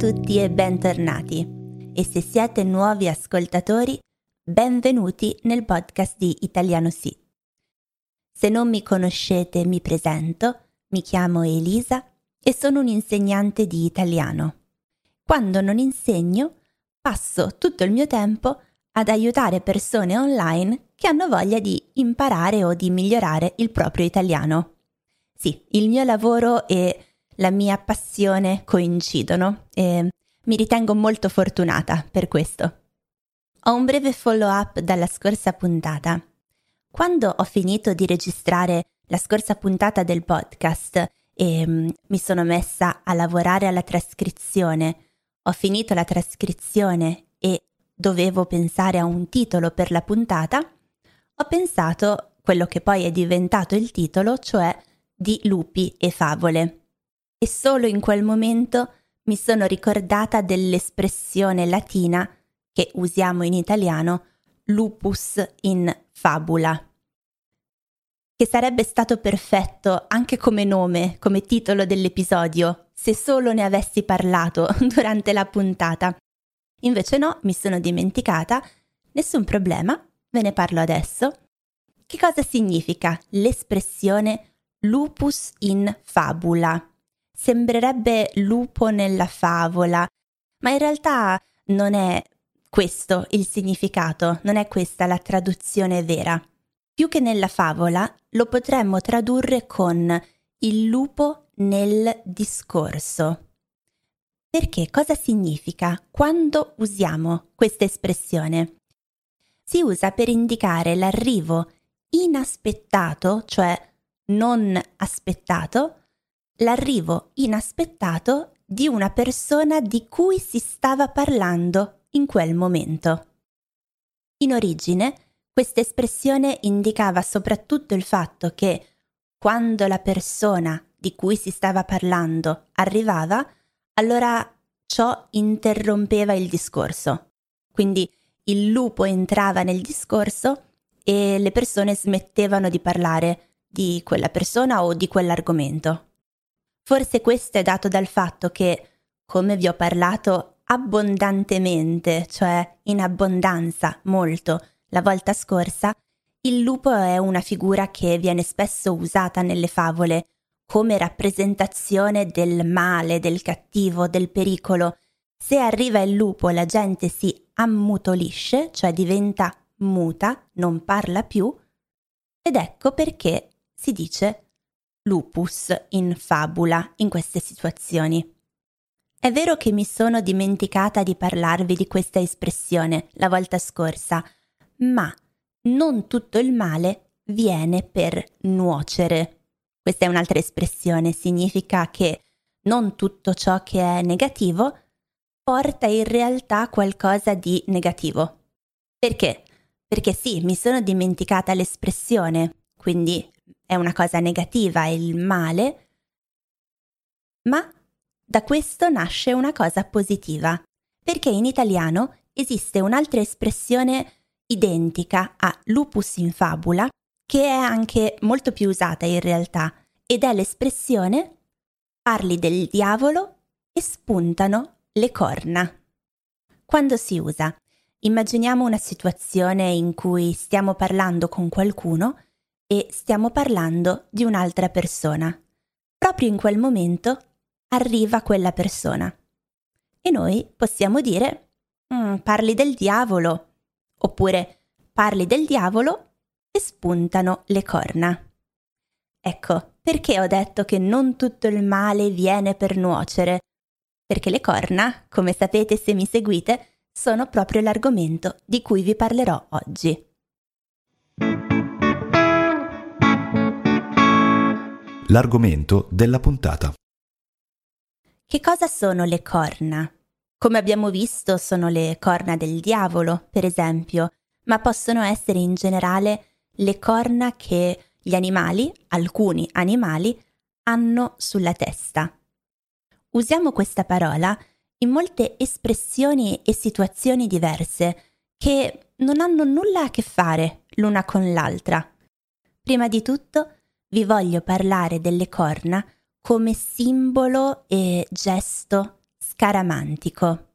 [0.00, 1.46] tutti e bentornati.
[1.92, 3.98] E se siete nuovi ascoltatori,
[4.42, 7.14] benvenuti nel podcast di Italiano Sì.
[8.32, 10.58] Se non mi conoscete, mi presento,
[10.92, 12.02] mi chiamo Elisa
[12.42, 14.54] e sono un insegnante di italiano.
[15.22, 16.60] Quando non insegno,
[16.98, 18.58] passo tutto il mio tempo
[18.92, 24.76] ad aiutare persone online che hanno voglia di imparare o di migliorare il proprio italiano.
[25.34, 27.04] Sì, il mio lavoro e
[27.40, 30.08] la mia passione coincidono e
[30.44, 32.78] mi ritengo molto fortunata per questo.
[33.64, 36.22] Ho un breve follow up dalla scorsa puntata.
[36.90, 43.00] Quando ho finito di registrare la scorsa puntata del podcast e um, mi sono messa
[43.04, 44.96] a lavorare alla trascrizione,
[45.42, 47.62] ho finito la trascrizione e
[47.94, 53.76] dovevo pensare a un titolo per la puntata, ho pensato quello che poi è diventato
[53.76, 54.76] il titolo, cioè
[55.14, 56.79] di lupi e favole
[57.42, 58.92] e solo in quel momento
[59.22, 62.28] mi sono ricordata dell'espressione latina
[62.70, 64.24] che usiamo in italiano
[64.64, 66.86] lupus in fabula,
[68.36, 74.68] che sarebbe stato perfetto anche come nome, come titolo dell'episodio, se solo ne avessi parlato
[74.94, 76.14] durante la puntata.
[76.82, 78.62] Invece no, mi sono dimenticata,
[79.12, 81.32] nessun problema, ve ne parlo adesso.
[82.04, 86.89] Che cosa significa l'espressione lupus in fabula?
[87.40, 90.06] Sembrerebbe lupo nella favola,
[90.58, 92.22] ma in realtà non è
[92.68, 96.38] questo il significato, non è questa la traduzione vera.
[96.92, 100.22] Più che nella favola lo potremmo tradurre con
[100.58, 103.48] il lupo nel discorso.
[104.50, 108.80] Perché cosa significa quando usiamo questa espressione?
[109.64, 111.70] Si usa per indicare l'arrivo
[112.10, 113.80] inaspettato, cioè
[114.26, 115.99] non aspettato,
[116.60, 123.26] l'arrivo inaspettato di una persona di cui si stava parlando in quel momento.
[124.38, 125.14] In origine,
[125.52, 128.86] questa espressione indicava soprattutto il fatto che
[129.38, 133.46] quando la persona di cui si stava parlando arrivava,
[133.94, 134.46] allora
[134.86, 137.30] ciò interrompeva il discorso.
[137.72, 138.10] Quindi
[138.44, 140.62] il lupo entrava nel discorso
[141.02, 146.09] e le persone smettevano di parlare di quella persona o di quell'argomento.
[146.90, 148.88] Forse questo è dato dal fatto che,
[149.24, 154.58] come vi ho parlato abbondantemente, cioè in abbondanza, molto,
[154.88, 155.94] la volta scorsa,
[156.40, 160.30] il lupo è una figura che viene spesso usata nelle favole
[160.66, 164.98] come rappresentazione del male, del cattivo, del pericolo.
[165.38, 171.56] Se arriva il lupo la gente si ammutolisce, cioè diventa muta, non parla più,
[172.42, 174.49] ed ecco perché si dice
[175.10, 178.24] lupus in fabula in queste situazioni.
[179.18, 184.24] È vero che mi sono dimenticata di parlarvi di questa espressione la volta scorsa,
[184.76, 185.12] ma
[185.62, 189.40] non tutto il male viene per nuocere.
[189.82, 192.22] Questa è un'altra espressione, significa che
[192.62, 194.78] non tutto ciò che è negativo
[195.42, 198.38] porta in realtà qualcosa di negativo.
[198.96, 199.42] Perché?
[199.88, 203.28] Perché sì, mi sono dimenticata l'espressione, quindi
[203.70, 205.90] è una cosa negativa, è il male,
[207.42, 207.72] ma
[208.24, 210.60] da questo nasce una cosa positiva,
[211.00, 214.12] perché in italiano esiste un'altra espressione
[214.46, 216.88] identica a lupus in fabula,
[217.24, 219.72] che è anche molto più usata in realtà,
[220.04, 221.36] ed è l'espressione
[222.02, 223.36] parli del diavolo
[223.72, 225.80] e spuntano le corna.
[226.64, 227.54] Quando si usa?
[228.00, 232.18] Immaginiamo una situazione in cui stiamo parlando con qualcuno
[232.72, 235.36] e stiamo parlando di un'altra persona.
[235.98, 237.18] Proprio in quel momento
[237.70, 239.12] arriva quella persona.
[240.00, 241.48] E noi possiamo dire
[241.92, 243.48] mm, parli del diavolo
[243.98, 244.60] oppure
[244.92, 246.12] parli del diavolo
[246.52, 248.32] e spuntano le corna.
[249.20, 253.40] Ecco, perché ho detto che non tutto il male viene per nuocere?
[254.06, 259.44] Perché le corna, come sapete se mi seguite, sono proprio l'argomento di cui vi parlerò
[259.50, 260.09] oggi.
[265.10, 266.72] L'argomento della puntata.
[268.24, 269.92] Che cosa sono le corna?
[270.38, 274.12] Come abbiamo visto sono le corna del diavolo, per esempio,
[274.44, 276.24] ma possono essere in generale
[276.58, 280.16] le corna che gli animali, alcuni animali,
[280.64, 282.16] hanno sulla testa.
[283.10, 284.38] Usiamo questa parola
[284.78, 291.32] in molte espressioni e situazioni diverse che non hanno nulla a che fare l'una con
[291.32, 291.84] l'altra.
[292.62, 293.54] Prima di tutto,
[293.90, 295.84] vi voglio parlare delle corna
[296.20, 300.48] come simbolo e gesto scaramantico.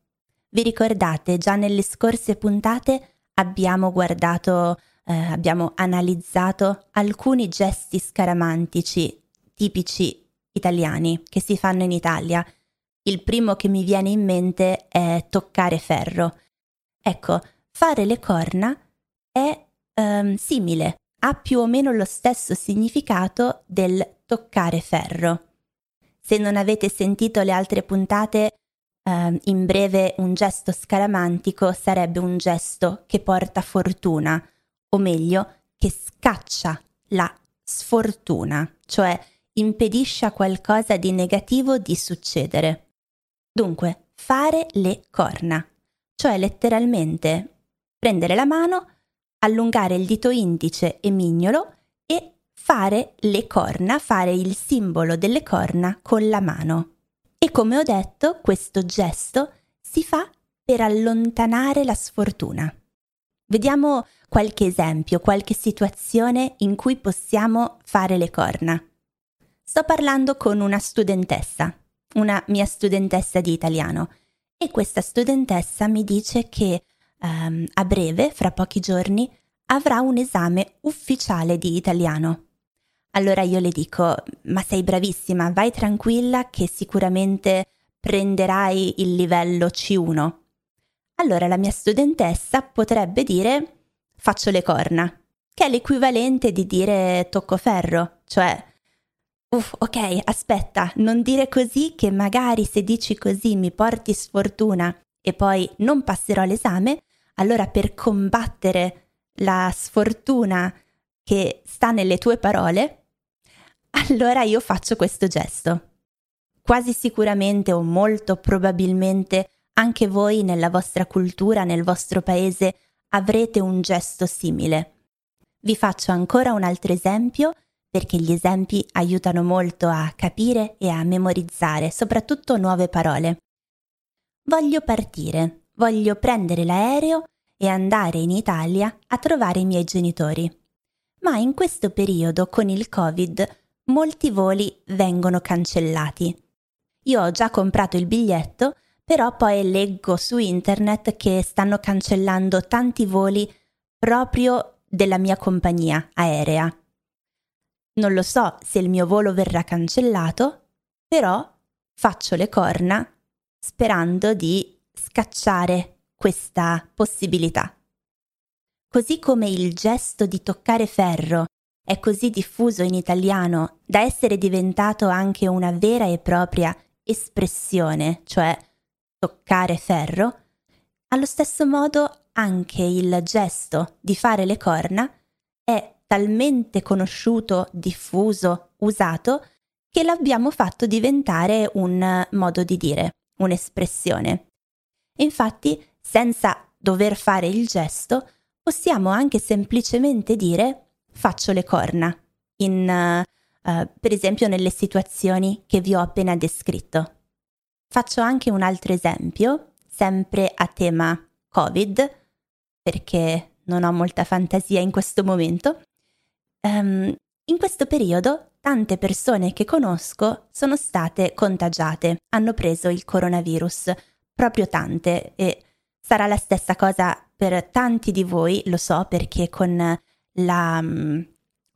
[0.49, 9.21] Vi ricordate, già nelle scorse puntate abbiamo guardato, eh, abbiamo analizzato alcuni gesti scaramantici
[9.53, 12.45] tipici italiani che si fanno in Italia.
[13.03, 16.37] Il primo che mi viene in mente è toccare ferro.
[17.01, 18.75] Ecco, fare le corna
[19.31, 20.95] è ehm, simile,
[21.25, 25.41] ha più o meno lo stesso significato del toccare ferro.
[26.19, 28.51] Se non avete sentito le altre puntate,
[29.01, 34.43] eh, in breve un gesto scaramantico sarebbe un gesto che porta fortuna,
[34.89, 36.79] o meglio, che scaccia
[37.09, 37.31] la
[37.63, 39.19] sfortuna, cioè
[39.53, 42.89] impedisce a qualcosa di negativo di succedere.
[43.51, 45.65] Dunque, fare le corna,
[46.13, 47.61] cioè letteralmente
[47.97, 48.89] prendere la mano,
[49.45, 51.75] allungare il dito indice e mignolo
[52.65, 56.93] fare le corna, fare il simbolo delle corna con la mano.
[57.37, 60.27] E come ho detto, questo gesto si fa
[60.63, 62.73] per allontanare la sfortuna.
[63.45, 68.83] Vediamo qualche esempio, qualche situazione in cui possiamo fare le corna.
[69.61, 71.71] Sto parlando con una studentessa,
[72.15, 74.09] una mia studentessa di italiano,
[74.57, 76.81] e questa studentessa mi dice che
[77.19, 79.29] um, a breve, fra pochi giorni,
[79.67, 82.43] avrà un esame ufficiale di italiano.
[83.11, 87.67] Allora io le dico, ma sei bravissima, vai tranquilla che sicuramente
[87.99, 90.33] prenderai il livello C1.
[91.15, 93.75] Allora la mia studentessa potrebbe dire
[94.17, 95.11] faccio le corna,
[95.53, 98.63] che è l'equivalente di dire tocco ferro, cioè
[99.55, 105.33] uff, ok, aspetta, non dire così che magari se dici così mi porti sfortuna e
[105.33, 107.03] poi non passerò l'esame,
[107.35, 109.09] allora per combattere
[109.39, 110.73] la sfortuna
[111.23, 113.07] che sta nelle tue parole,
[114.09, 115.93] allora io faccio questo gesto.
[116.61, 122.75] Quasi sicuramente o molto probabilmente anche voi nella vostra cultura, nel vostro paese,
[123.09, 124.93] avrete un gesto simile.
[125.59, 127.53] Vi faccio ancora un altro esempio
[127.89, 133.37] perché gli esempi aiutano molto a capire e a memorizzare, soprattutto nuove parole.
[134.47, 137.23] Voglio partire, voglio prendere l'aereo
[137.57, 140.49] e andare in Italia a trovare i miei genitori.
[141.21, 143.47] Ma in questo periodo con il Covid
[143.85, 146.35] molti voli vengono cancellati.
[147.03, 153.05] Io ho già comprato il biglietto, però poi leggo su internet che stanno cancellando tanti
[153.05, 153.51] voli
[153.97, 156.75] proprio della mia compagnia aerea.
[157.97, 160.69] Non lo so se il mio volo verrà cancellato,
[161.07, 161.47] però
[161.93, 163.07] faccio le corna
[163.59, 164.74] sperando di
[165.07, 167.77] scacciare questa possibilità.
[168.87, 171.45] Così come il gesto di toccare ferro
[171.83, 178.57] è così diffuso in italiano da essere diventato anche una vera e propria espressione, cioè
[179.19, 180.39] toccare ferro,
[181.09, 185.09] allo stesso modo anche il gesto di fare le corna
[185.63, 189.45] è talmente conosciuto, diffuso, usato,
[189.89, 194.54] che l'abbiamo fatto diventare un modo di dire, un'espressione.
[195.17, 198.27] Infatti, senza dover fare il gesto,
[198.61, 202.15] possiamo anche semplicemente dire faccio le corna,
[202.57, 207.13] in, uh, uh, per esempio nelle situazioni che vi ho appena descritto.
[207.87, 212.11] Faccio anche un altro esempio, sempre a tema Covid,
[212.81, 215.81] perché non ho molta fantasia in questo momento.
[216.67, 223.93] Um, in questo periodo tante persone che conosco sono state contagiate, hanno preso il coronavirus,
[224.35, 225.63] proprio tante, e
[225.99, 229.99] sarà la stessa cosa per tanti di voi, lo so perché con
[230.37, 231.25] la um,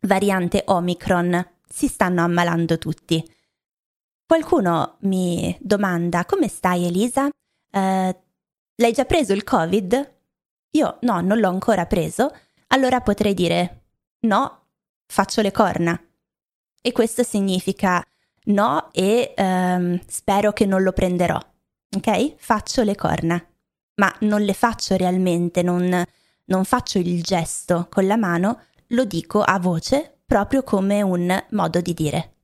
[0.01, 3.23] variante Omicron si stanno ammalando tutti.
[4.25, 7.25] Qualcuno mi domanda come stai Elisa?
[7.25, 7.29] Uh,
[7.71, 10.17] l'hai già preso il Covid?
[10.71, 12.31] Io no, non l'ho ancora preso,
[12.67, 13.85] allora potrei dire
[14.21, 14.67] no,
[15.07, 15.99] faccio le corna.
[16.81, 18.05] E questo significa
[18.45, 21.39] no e um, spero che non lo prenderò.
[21.95, 22.35] Ok?
[22.37, 23.43] Faccio le corna,
[23.95, 26.03] ma non le faccio realmente, non,
[26.45, 31.81] non faccio il gesto con la mano, lo dico a voce proprio come un modo
[31.81, 32.35] di dire.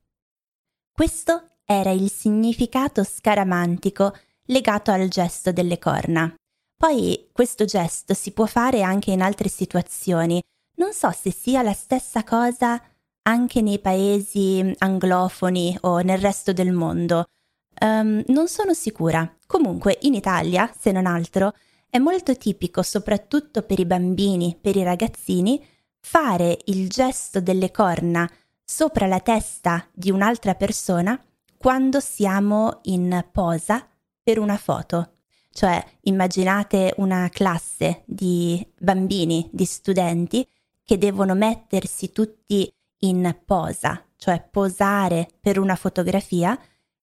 [0.91, 6.33] Questo era il significato scaramantico legato al gesto delle corna.
[6.75, 10.41] Poi questo gesto si può fare anche in altre situazioni.
[10.77, 12.81] Non so se sia la stessa cosa
[13.23, 17.25] anche nei paesi anglofoni o nel resto del mondo.
[17.81, 19.35] Um, non sono sicura.
[19.45, 21.53] Comunque in Italia, se non altro,
[21.89, 25.63] è molto tipico, soprattutto per i bambini, per i ragazzini,
[25.99, 28.29] fare il gesto delle corna
[28.63, 31.21] sopra la testa di un'altra persona
[31.57, 33.87] quando siamo in posa
[34.21, 35.13] per una foto.
[35.51, 40.45] Cioè, immaginate una classe di bambini, di studenti,
[40.83, 46.59] che devono mettersi tutti in posa, cioè posare per una fotografia,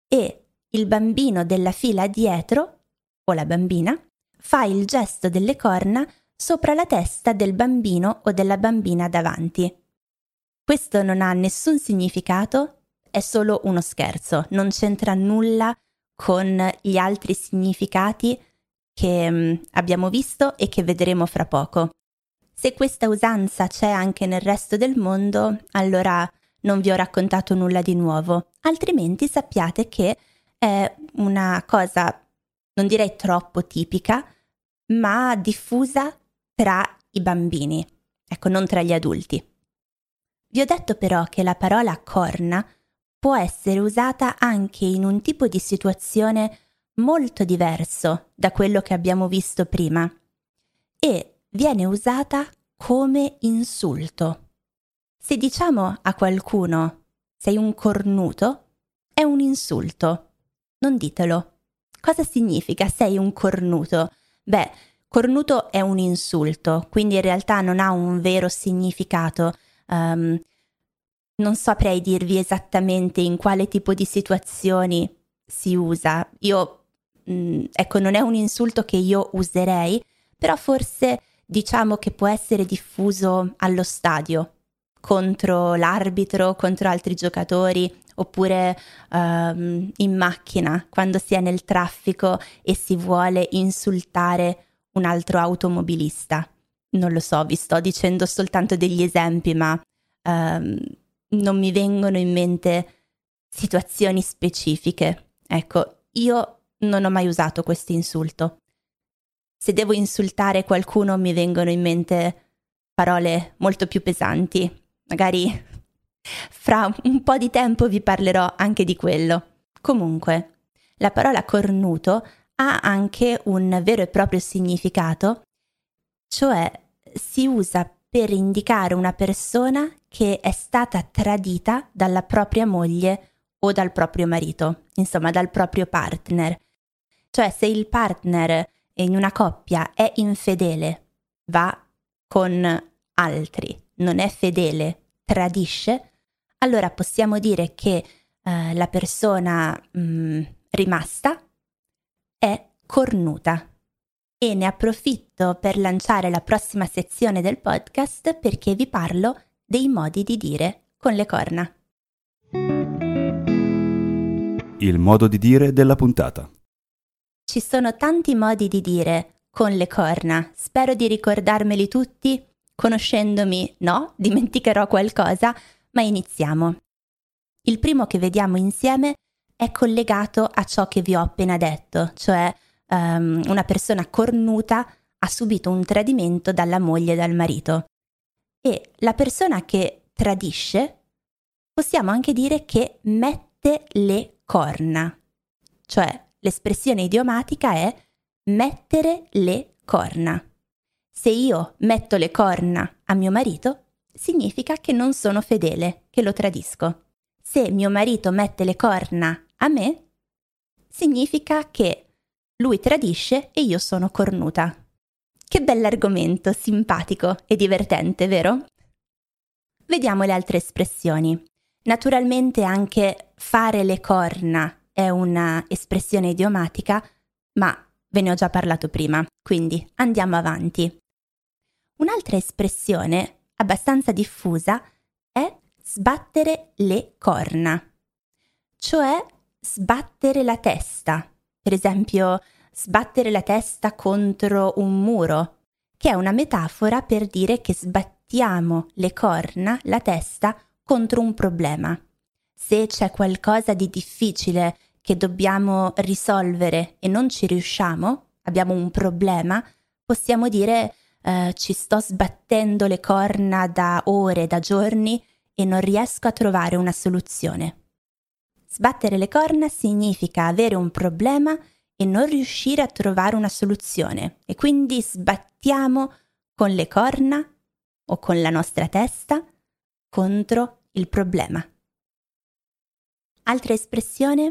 [0.06, 0.41] e
[0.74, 2.80] il bambino della fila dietro,
[3.24, 3.98] o la bambina,
[4.38, 9.72] fa il gesto delle corna sopra la testa del bambino o della bambina davanti.
[10.64, 15.76] Questo non ha nessun significato, è solo uno scherzo, non c'entra nulla
[16.14, 18.40] con gli altri significati
[18.94, 21.90] che mm, abbiamo visto e che vedremo fra poco.
[22.54, 26.28] Se questa usanza c'è anche nel resto del mondo, allora
[26.62, 30.16] non vi ho raccontato nulla di nuovo, altrimenti sappiate che
[30.62, 32.24] è una cosa,
[32.74, 34.24] non direi troppo tipica,
[34.92, 36.16] ma diffusa
[36.54, 37.84] tra i bambini,
[38.28, 39.44] ecco, non tra gli adulti.
[40.46, 42.64] Vi ho detto però che la parola corna
[43.18, 46.58] può essere usata anche in un tipo di situazione
[46.96, 50.08] molto diverso da quello che abbiamo visto prima
[50.96, 54.50] e viene usata come insulto.
[55.18, 58.66] Se diciamo a qualcuno sei un cornuto,
[59.12, 60.31] è un insulto.
[60.82, 61.58] Non ditelo.
[62.00, 64.10] Cosa significa sei un cornuto?
[64.42, 64.68] Beh,
[65.06, 69.54] cornuto è un insulto, quindi in realtà non ha un vero significato.
[69.86, 70.36] Um,
[71.36, 75.08] non saprei dirvi esattamente in quale tipo di situazioni
[75.46, 76.28] si usa.
[76.40, 76.84] Io,
[77.24, 80.02] mh, mm, ecco, non è un insulto che io userei,
[80.36, 84.54] però forse diciamo che può essere diffuso allo stadio
[84.98, 88.76] contro l'arbitro, contro altri giocatori, oppure
[89.10, 96.48] um, in macchina quando si è nel traffico e si vuole insultare un altro automobilista.
[96.90, 99.80] Non lo so, vi sto dicendo soltanto degli esempi, ma
[100.28, 100.78] um,
[101.28, 102.86] non mi vengono in mente
[103.48, 105.34] situazioni specifiche.
[105.46, 108.58] Ecco, io non ho mai usato questo insulto.
[109.56, 112.50] Se devo insultare qualcuno mi vengono in mente
[112.94, 114.70] parole molto più pesanti.
[115.08, 115.64] Magari
[116.22, 119.46] fra un po' di tempo vi parlerò anche di quello.
[119.80, 120.50] Comunque,
[120.96, 122.26] la parola cornuto
[122.56, 125.42] ha anche un vero e proprio significato,
[126.28, 126.70] cioè
[127.14, 133.92] si usa per indicare una persona che è stata tradita dalla propria moglie o dal
[133.92, 136.58] proprio marito, insomma dal proprio partner.
[137.30, 141.06] Cioè se il partner in una coppia è infedele,
[141.46, 141.76] va
[142.28, 146.11] con altri, non è fedele, tradisce,
[146.62, 148.04] allora possiamo dire che
[148.42, 151.40] eh, la persona mh, mm, rimasta
[152.38, 153.68] è cornuta.
[154.38, 160.24] E ne approfitto per lanciare la prossima sezione del podcast perché vi parlo dei modi
[160.24, 161.72] di dire con le corna.
[164.78, 166.50] Il modo di dire della puntata.
[167.44, 170.50] Ci sono tanti modi di dire con le corna.
[170.54, 172.44] Spero di ricordarmeli tutti.
[172.74, 175.54] Conoscendomi, no, dimenticherò qualcosa,
[175.92, 176.76] ma iniziamo.
[177.62, 179.14] Il primo che vediamo insieme
[179.54, 182.52] è collegato a ciò che vi ho appena detto, cioè
[182.88, 184.86] um, una persona cornuta
[185.18, 187.84] ha subito un tradimento dalla moglie e dal marito.
[188.60, 191.02] E la persona che tradisce
[191.72, 195.16] possiamo anche dire che mette le corna,
[195.86, 197.94] cioè l'espressione idiomatica è
[198.50, 200.44] mettere le corna.
[201.08, 206.32] Se io metto le corna a mio marito, significa che non sono fedele, che lo
[206.32, 207.04] tradisco.
[207.42, 210.10] Se mio marito mette le corna a me,
[210.88, 212.14] significa che
[212.56, 214.76] lui tradisce e io sono cornuta.
[215.52, 218.66] Che bell'argomento, simpatico e divertente, vero?
[219.86, 221.42] Vediamo le altre espressioni.
[221.84, 227.04] Naturalmente anche fare le corna è una espressione idiomatica,
[227.58, 227.76] ma
[228.08, 230.96] ve ne ho già parlato prima, quindi andiamo avanti.
[231.98, 234.82] Un'altra espressione abbastanza diffusa
[235.30, 237.82] è sbattere le corna,
[238.76, 239.24] cioè
[239.58, 241.26] sbattere la testa.
[241.60, 242.40] Per esempio,
[242.72, 245.56] sbattere la testa contro un muro,
[245.96, 251.98] che è una metafora per dire che sbattiamo le corna, la testa, contro un problema.
[252.52, 259.64] Se c'è qualcosa di difficile che dobbiamo risolvere e non ci riusciamo, abbiamo un problema,
[260.04, 265.22] possiamo dire eh, ci sto sbattendo le corna da ore, da giorni
[265.54, 267.76] e non riesco a trovare una soluzione.
[268.66, 271.56] Sbattere le corna significa avere un problema
[271.94, 276.12] e non riuscire a trovare una soluzione e quindi sbattiamo
[276.54, 277.46] con le corna
[278.06, 279.44] o con la nostra testa
[280.08, 281.64] contro il problema.
[283.44, 284.44] Altra espressione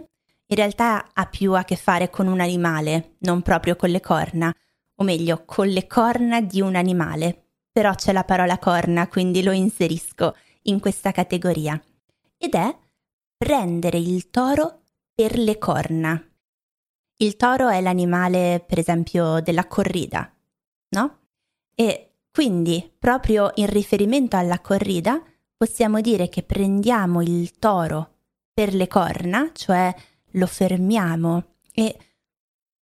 [0.51, 4.54] in realtà ha più a che fare con un animale, non proprio con le corna,
[5.01, 7.48] o meglio, con le corna di un animale.
[7.72, 11.81] Però c'è la parola corna, quindi lo inserisco in questa categoria.
[12.38, 12.77] Ed è
[13.38, 14.81] prendere il toro
[15.13, 16.24] per le corna.
[17.17, 20.31] Il toro è l'animale, per esempio, della corrida,
[20.89, 21.20] no?
[21.75, 25.22] E quindi, proprio in riferimento alla corrida,
[25.55, 28.15] possiamo dire che prendiamo il toro
[28.53, 29.93] per le corna, cioè
[30.31, 31.43] lo fermiamo.
[31.74, 31.98] E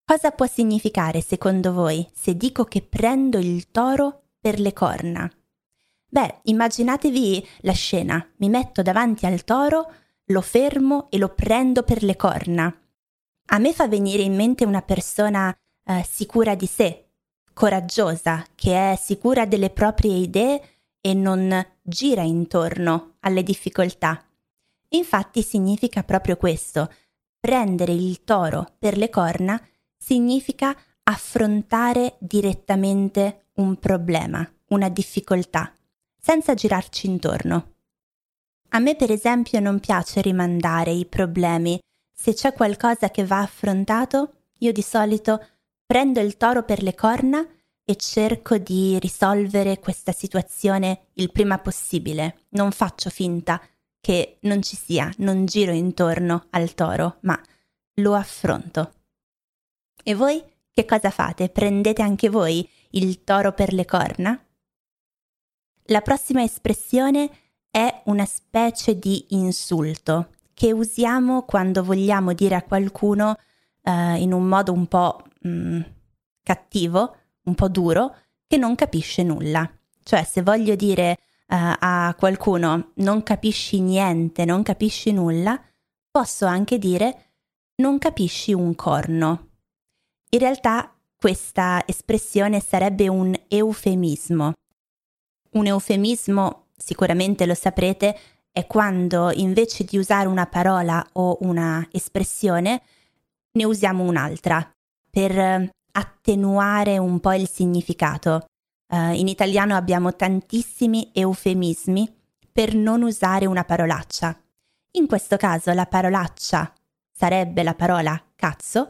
[0.09, 5.31] cosa può significare secondo voi se dico che prendo il toro per le corna?
[6.07, 9.93] Beh, immaginatevi la scena, mi metto davanti al toro,
[10.25, 12.75] lo fermo e lo prendo per le corna.
[13.51, 17.09] A me fa venire in mente una persona eh, sicura di sé,
[17.53, 20.61] coraggiosa, che è sicura delle proprie idee
[20.99, 24.25] e non gira intorno alle difficoltà.
[24.87, 26.91] Infatti significa proprio questo,
[27.39, 29.61] prendere il toro per le corna
[29.99, 35.73] significa affrontare direttamente un problema, una difficoltà,
[36.17, 37.73] senza girarci intorno.
[38.69, 41.79] A me per esempio non piace rimandare i problemi.
[42.13, 45.43] Se c'è qualcosa che va affrontato, io di solito
[45.85, 47.45] prendo il toro per le corna
[47.83, 52.41] e cerco di risolvere questa situazione il prima possibile.
[52.49, 53.59] Non faccio finta
[53.99, 57.41] che non ci sia, non giro intorno al toro, ma
[57.95, 58.93] lo affronto.
[60.03, 61.49] E voi che cosa fate?
[61.49, 64.43] Prendete anche voi il toro per le corna?
[65.85, 67.29] La prossima espressione
[67.69, 73.37] è una specie di insulto che usiamo quando vogliamo dire a qualcuno
[73.83, 75.81] eh, in un modo un po' mh, mm,
[76.43, 78.15] cattivo, un po' duro,
[78.45, 79.69] che non capisce nulla.
[80.03, 85.61] Cioè se voglio dire uh, a qualcuno non capisci niente, non capisci nulla,
[86.09, 87.33] posso anche dire
[87.75, 89.48] non capisci un corno.
[90.31, 94.53] In realtà questa espressione sarebbe un eufemismo.
[95.53, 98.15] Un eufemismo, sicuramente lo saprete,
[98.51, 102.83] è quando invece di usare una parola o una espressione
[103.53, 104.71] ne usiamo un'altra
[105.09, 108.45] per eh, attenuare un po' il significato.
[108.91, 112.11] Uh, in italiano abbiamo tantissimi eufemismi
[112.51, 114.39] per non usare una parolaccia.
[114.91, 116.71] In questo caso la parolaccia
[117.11, 118.89] sarebbe la parola cazzo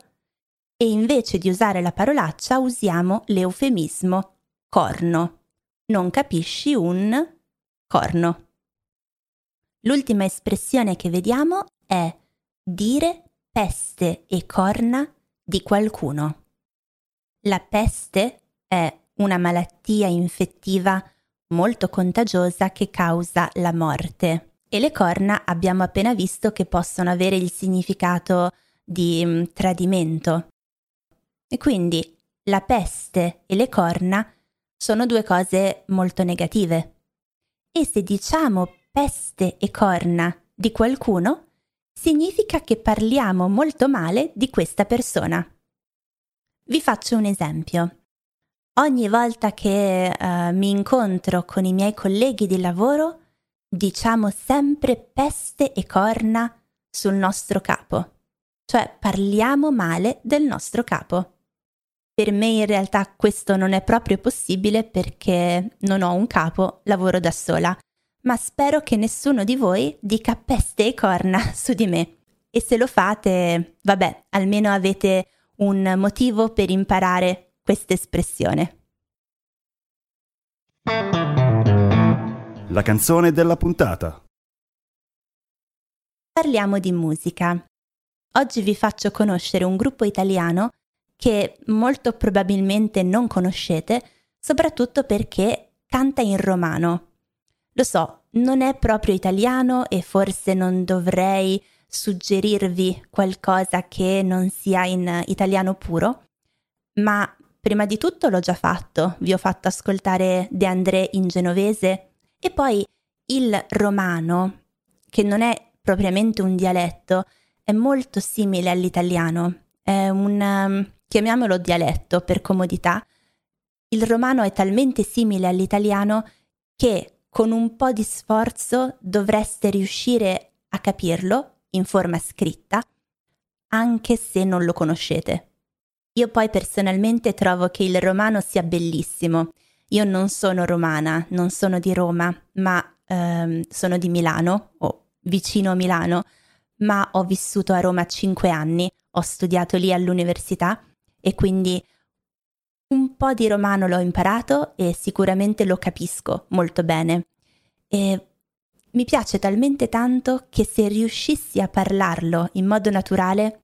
[0.82, 4.36] e invece di usare la parolaccia usiamo l'eufemismo
[4.70, 5.40] corno.
[5.88, 7.36] Non capisci un
[7.86, 8.48] corno.
[9.82, 12.16] L'ultima espressione che vediamo è
[12.64, 15.06] dire peste e corna
[15.44, 16.44] di qualcuno.
[17.42, 21.04] La peste è una malattia infettiva
[21.48, 24.60] molto contagiosa che causa la morte.
[24.70, 30.48] E le corna abbiamo appena visto che possono avere il significato di mm, tradimento.
[31.52, 34.32] E quindi la peste e le corna
[34.78, 36.96] sono due cose molto negative.
[37.72, 41.48] E se diciamo peste e corna di qualcuno,
[41.92, 45.46] significa che parliamo molto male di questa persona.
[46.66, 48.00] Vi faccio un esempio
[48.80, 53.20] ogni volta che uh, mi incontro con i miei colleghi di lavoro,
[53.68, 56.54] diciamo sempre peste e corna
[56.90, 58.20] sul nostro capo,
[58.66, 61.39] cioè parliamo male del nostro capo.
[62.20, 67.22] Per me in realtà questo non è proprio possibile perché non ho un capo, lavoro
[67.22, 67.74] da sola,
[68.24, 72.18] ma spero che nessuno di voi dica peste e corna su di me.
[72.50, 75.28] E se lo fate, vabbè, almeno avete
[75.60, 78.80] un motivo per imparare questa espressione.
[82.68, 84.22] La canzone della puntata.
[86.34, 87.66] Parliamo di musica.
[88.34, 90.72] Oggi vi faccio conoscere un gruppo italiano
[91.20, 94.02] che molto probabilmente non conoscete,
[94.40, 97.08] soprattutto perché canta in romano.
[97.74, 104.86] Lo so, non è proprio italiano e forse non dovrei suggerirvi qualcosa che non sia
[104.86, 106.28] in italiano puro,
[107.02, 107.30] ma
[107.62, 112.52] Prima di tutto l'ho già fatto, vi ho fatto ascoltare De André in genovese e
[112.52, 112.86] poi
[113.26, 114.62] il romano,
[115.10, 117.26] che non è propriamente un dialetto,
[117.62, 123.04] è molto simile all'italiano, è un, um, chiamiamolo dialetto per comodità.
[123.90, 126.24] Il romano è talmente simile all'italiano
[126.76, 132.82] che con un po' di sforzo dovreste riuscire a capirlo in forma scritta,
[133.70, 135.48] anche se non lo conoscete.
[136.14, 139.54] Io poi personalmente trovo che il romano sia bellissimo.
[139.90, 145.72] Io non sono romana, non sono di Roma, ma ehm, sono di Milano o vicino
[145.72, 146.24] a Milano,
[146.78, 150.84] ma ho vissuto a Roma cinque anni, ho studiato lì all'università
[151.20, 151.84] e quindi
[152.90, 157.28] un po' di romano l'ho imparato e sicuramente lo capisco molto bene.
[157.88, 158.28] E
[158.92, 163.64] mi piace talmente tanto che se riuscissi a parlarlo in modo naturale,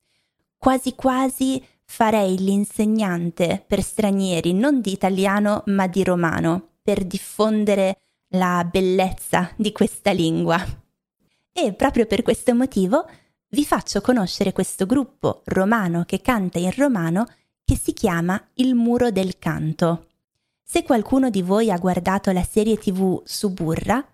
[0.58, 7.98] quasi quasi farei l'insegnante per stranieri non di italiano ma di romano, per diffondere
[8.30, 10.64] la bellezza di questa lingua.
[11.52, 13.08] E proprio per questo motivo
[13.50, 17.26] vi faccio conoscere questo gruppo romano che canta in romano
[17.66, 20.10] che si chiama Il Muro del Canto.
[20.64, 24.06] Se qualcuno di voi ha guardato la serie tv Suburra,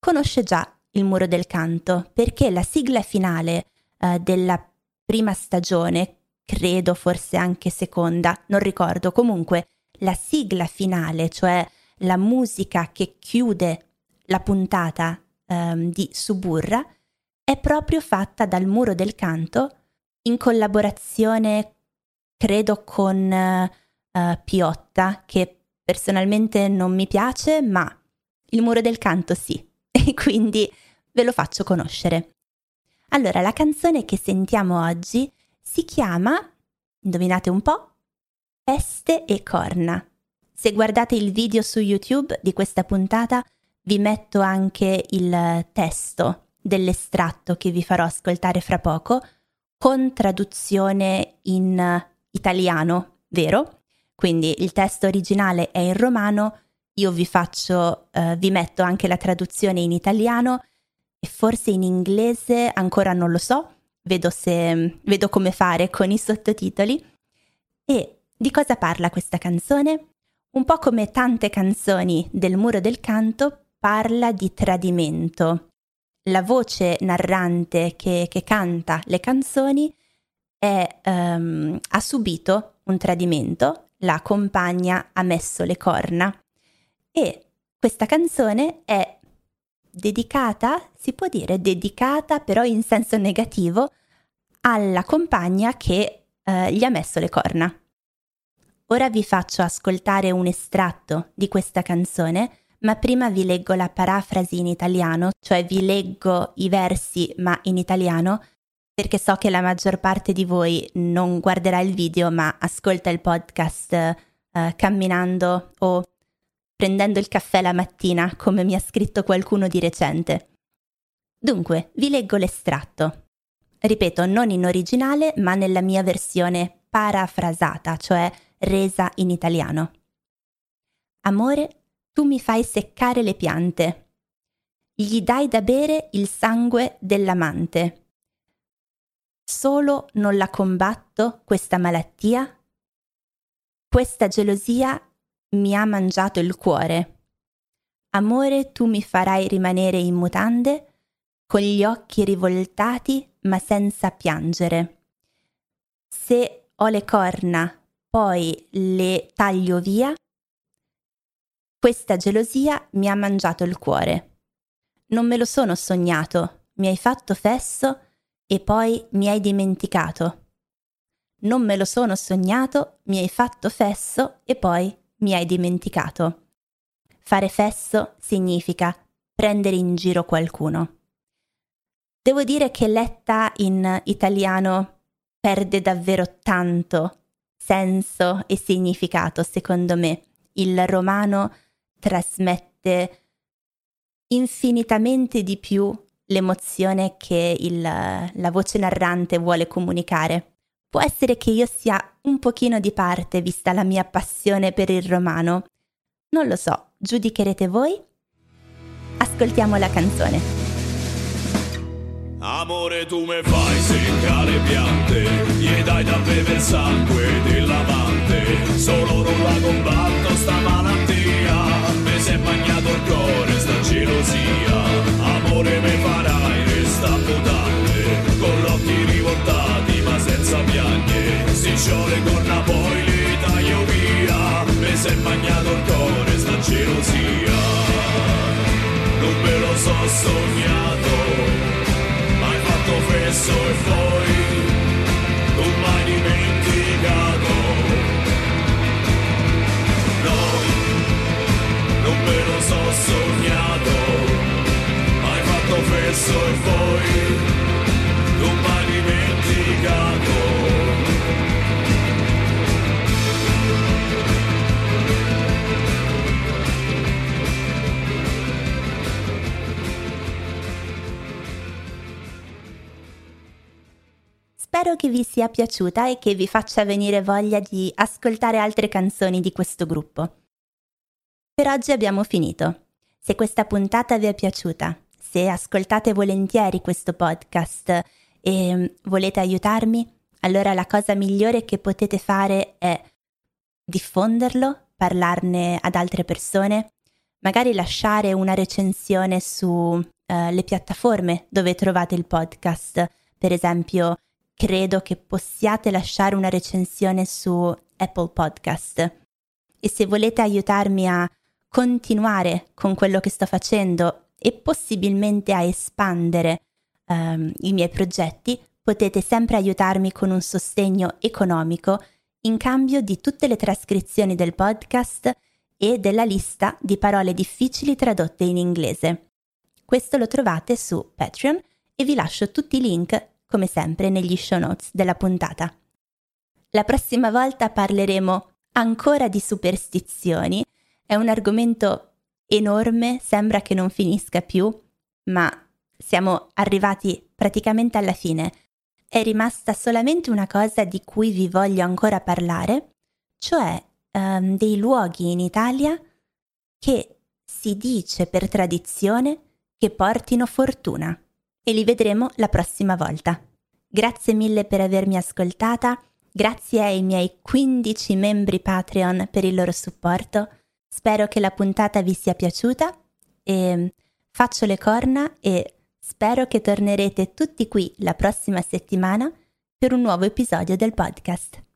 [0.00, 4.60] conosce già Il Muro del Canto perché la sigla finale eh, della
[5.04, 9.68] prima stagione, credo forse anche seconda, non ricordo, comunque
[10.00, 11.64] la sigla finale, cioè
[11.98, 13.86] la musica che chiude
[14.24, 16.84] la puntata ehm, di Suburra,
[17.44, 19.76] è proprio fatta dal Muro del Canto
[20.22, 21.74] in collaborazione
[22.40, 27.86] credo con uh, Piotta, che personalmente non mi piace, ma
[28.52, 30.72] il muro del canto sì, e quindi
[31.12, 32.36] ve lo faccio conoscere.
[33.10, 36.40] Allora, la canzone che sentiamo oggi si chiama,
[37.00, 37.88] indovinate un po',
[38.62, 40.02] Peste e corna.
[40.50, 43.44] Se guardate il video su YouTube di questa puntata,
[43.82, 49.20] vi metto anche il testo dell'estratto che vi farò ascoltare fra poco,
[49.76, 53.82] con traduzione in italiano, vero?
[54.14, 56.58] Quindi il testo originale è in romano,
[56.94, 60.62] io vi faccio, uh, vi metto anche la traduzione in italiano
[61.18, 66.18] e forse in inglese, ancora non lo so, vedo, se, vedo come fare con i
[66.18, 67.02] sottotitoli.
[67.84, 70.08] E di cosa parla questa canzone?
[70.52, 75.68] Un po' come tante canzoni del muro del canto, parla di tradimento.
[76.24, 79.94] La voce narrante che, che canta le canzoni
[80.60, 86.32] è, um, ha subito un tradimento, la compagna ha messo le corna
[87.10, 87.46] e
[87.78, 89.18] questa canzone è
[89.90, 93.90] dedicata, si può dire dedicata però in senso negativo,
[94.60, 97.74] alla compagna che uh, gli ha messo le corna.
[98.88, 104.58] Ora vi faccio ascoltare un estratto di questa canzone, ma prima vi leggo la parafrasi
[104.58, 108.42] in italiano, cioè vi leggo i versi ma in italiano,
[109.00, 113.22] perché so che la maggior parte di voi non guarderà il video ma ascolta il
[113.22, 116.04] podcast eh, camminando o
[116.76, 120.48] prendendo il caffè la mattina, come mi ha scritto qualcuno di recente.
[121.38, 123.28] Dunque, vi leggo l'estratto.
[123.78, 129.92] Ripeto, non in originale, ma nella mia versione parafrasata, cioè resa in italiano.
[131.22, 134.10] Amore, tu mi fai seccare le piante.
[134.94, 137.99] Gli dai da bere il sangue dell'amante
[139.50, 142.56] solo non la combatto questa malattia?
[143.88, 145.00] Questa gelosia
[145.56, 147.24] mi ha mangiato il cuore.
[148.10, 150.86] Amore, tu mi farai rimanere in mutande,
[151.46, 155.02] con gli occhi rivoltati ma senza piangere.
[156.08, 157.76] Se ho le corna,
[158.08, 160.14] poi le taglio via,
[161.78, 164.38] questa gelosia mi ha mangiato il cuore.
[165.06, 168.09] Non me lo sono sognato, mi hai fatto fesso
[168.52, 170.46] e poi mi hai dimenticato.
[171.42, 176.48] Non me lo sono sognato, mi hai fatto fesso e poi mi hai dimenticato.
[177.20, 178.92] Fare fesso significa
[179.32, 180.96] prendere in giro qualcuno.
[182.20, 185.02] Devo dire che letta in italiano
[185.38, 187.18] perde davvero tanto
[187.56, 190.22] senso e significato, secondo me.
[190.54, 191.54] Il romano
[192.00, 193.26] trasmette
[194.26, 195.96] infinitamente di più
[196.30, 200.54] l'emozione che il, la voce narrante vuole comunicare.
[200.88, 205.02] Può essere che io sia un pochino di parte vista la mia passione per il
[205.02, 205.64] romano.
[206.30, 208.00] Non lo so, giudicherete voi?
[209.18, 210.58] Ascoltiamo la canzone.
[212.42, 215.22] Amore tu me fai seccare piante,
[215.58, 221.54] gli dai da bere il sangue dell'amante, solo non la combatto sta malattia,
[222.02, 223.58] mi si è bagnato il cuore
[223.90, 224.78] gelosia,
[225.34, 227.98] amore me farai resta potente,
[228.38, 234.92] con gli occhi rivoltati ma senza piagne, si sciole corna poi li taglio via, mi
[234.92, 237.60] è bagnato il cuore sta gelosia,
[239.20, 241.10] non me lo so sognato
[242.90, 244.39] confesso e poi
[253.04, 253.96] sognato,
[255.22, 257.08] hai fatto fesso e poi
[258.40, 260.38] non m'hai dimenticato.
[274.56, 279.40] Spero che vi sia piaciuta e che vi faccia venire voglia di ascoltare altre canzoni
[279.40, 280.36] di questo gruppo.
[281.52, 282.89] Per oggi abbiamo finito.
[283.22, 288.02] Se questa puntata vi è piaciuta, se ascoltate volentieri questo podcast
[288.40, 292.98] e volete aiutarmi, allora la cosa migliore che potete fare è
[293.84, 296.92] diffonderlo, parlarne ad altre persone,
[297.40, 303.06] magari lasciare una recensione sulle uh, piattaforme dove trovate il podcast.
[303.36, 304.16] Per esempio,
[304.54, 307.52] credo che possiate lasciare una recensione su
[307.96, 308.98] Apple Podcast.
[309.78, 311.30] E se volete aiutarmi a
[311.70, 316.62] continuare con quello che sto facendo e possibilmente a espandere
[317.06, 322.02] um, i miei progetti, potete sempre aiutarmi con un sostegno economico
[322.42, 325.30] in cambio di tutte le trascrizioni del podcast
[325.76, 329.30] e della lista di parole difficili tradotte in inglese.
[329.84, 331.60] Questo lo trovate su Patreon
[331.94, 335.72] e vi lascio tutti i link, come sempre, negli show notes della puntata.
[336.70, 340.64] La prossima volta parleremo ancora di superstizioni.
[341.10, 342.12] È un argomento
[342.46, 344.72] enorme, sembra che non finisca più,
[345.24, 345.50] ma
[345.98, 348.52] siamo arrivati praticamente alla fine
[349.08, 352.92] è rimasta solamente una cosa di cui vi voglio ancora parlare,
[353.38, 356.00] cioè um, dei luoghi in Italia
[356.78, 359.40] che si dice per tradizione
[359.76, 361.20] che portino fortuna
[361.64, 363.42] e li vedremo la prossima volta.
[363.84, 370.48] Grazie mille per avermi ascoltata, grazie ai miei 15 membri Patreon per il loro supporto,
[370.92, 372.94] spero che la puntata vi sia piaciuta
[373.44, 373.94] e
[374.30, 375.76] faccio le corna e
[376.10, 379.30] Spero che tornerete tutti qui la prossima settimana
[379.78, 381.69] per un nuovo episodio del podcast.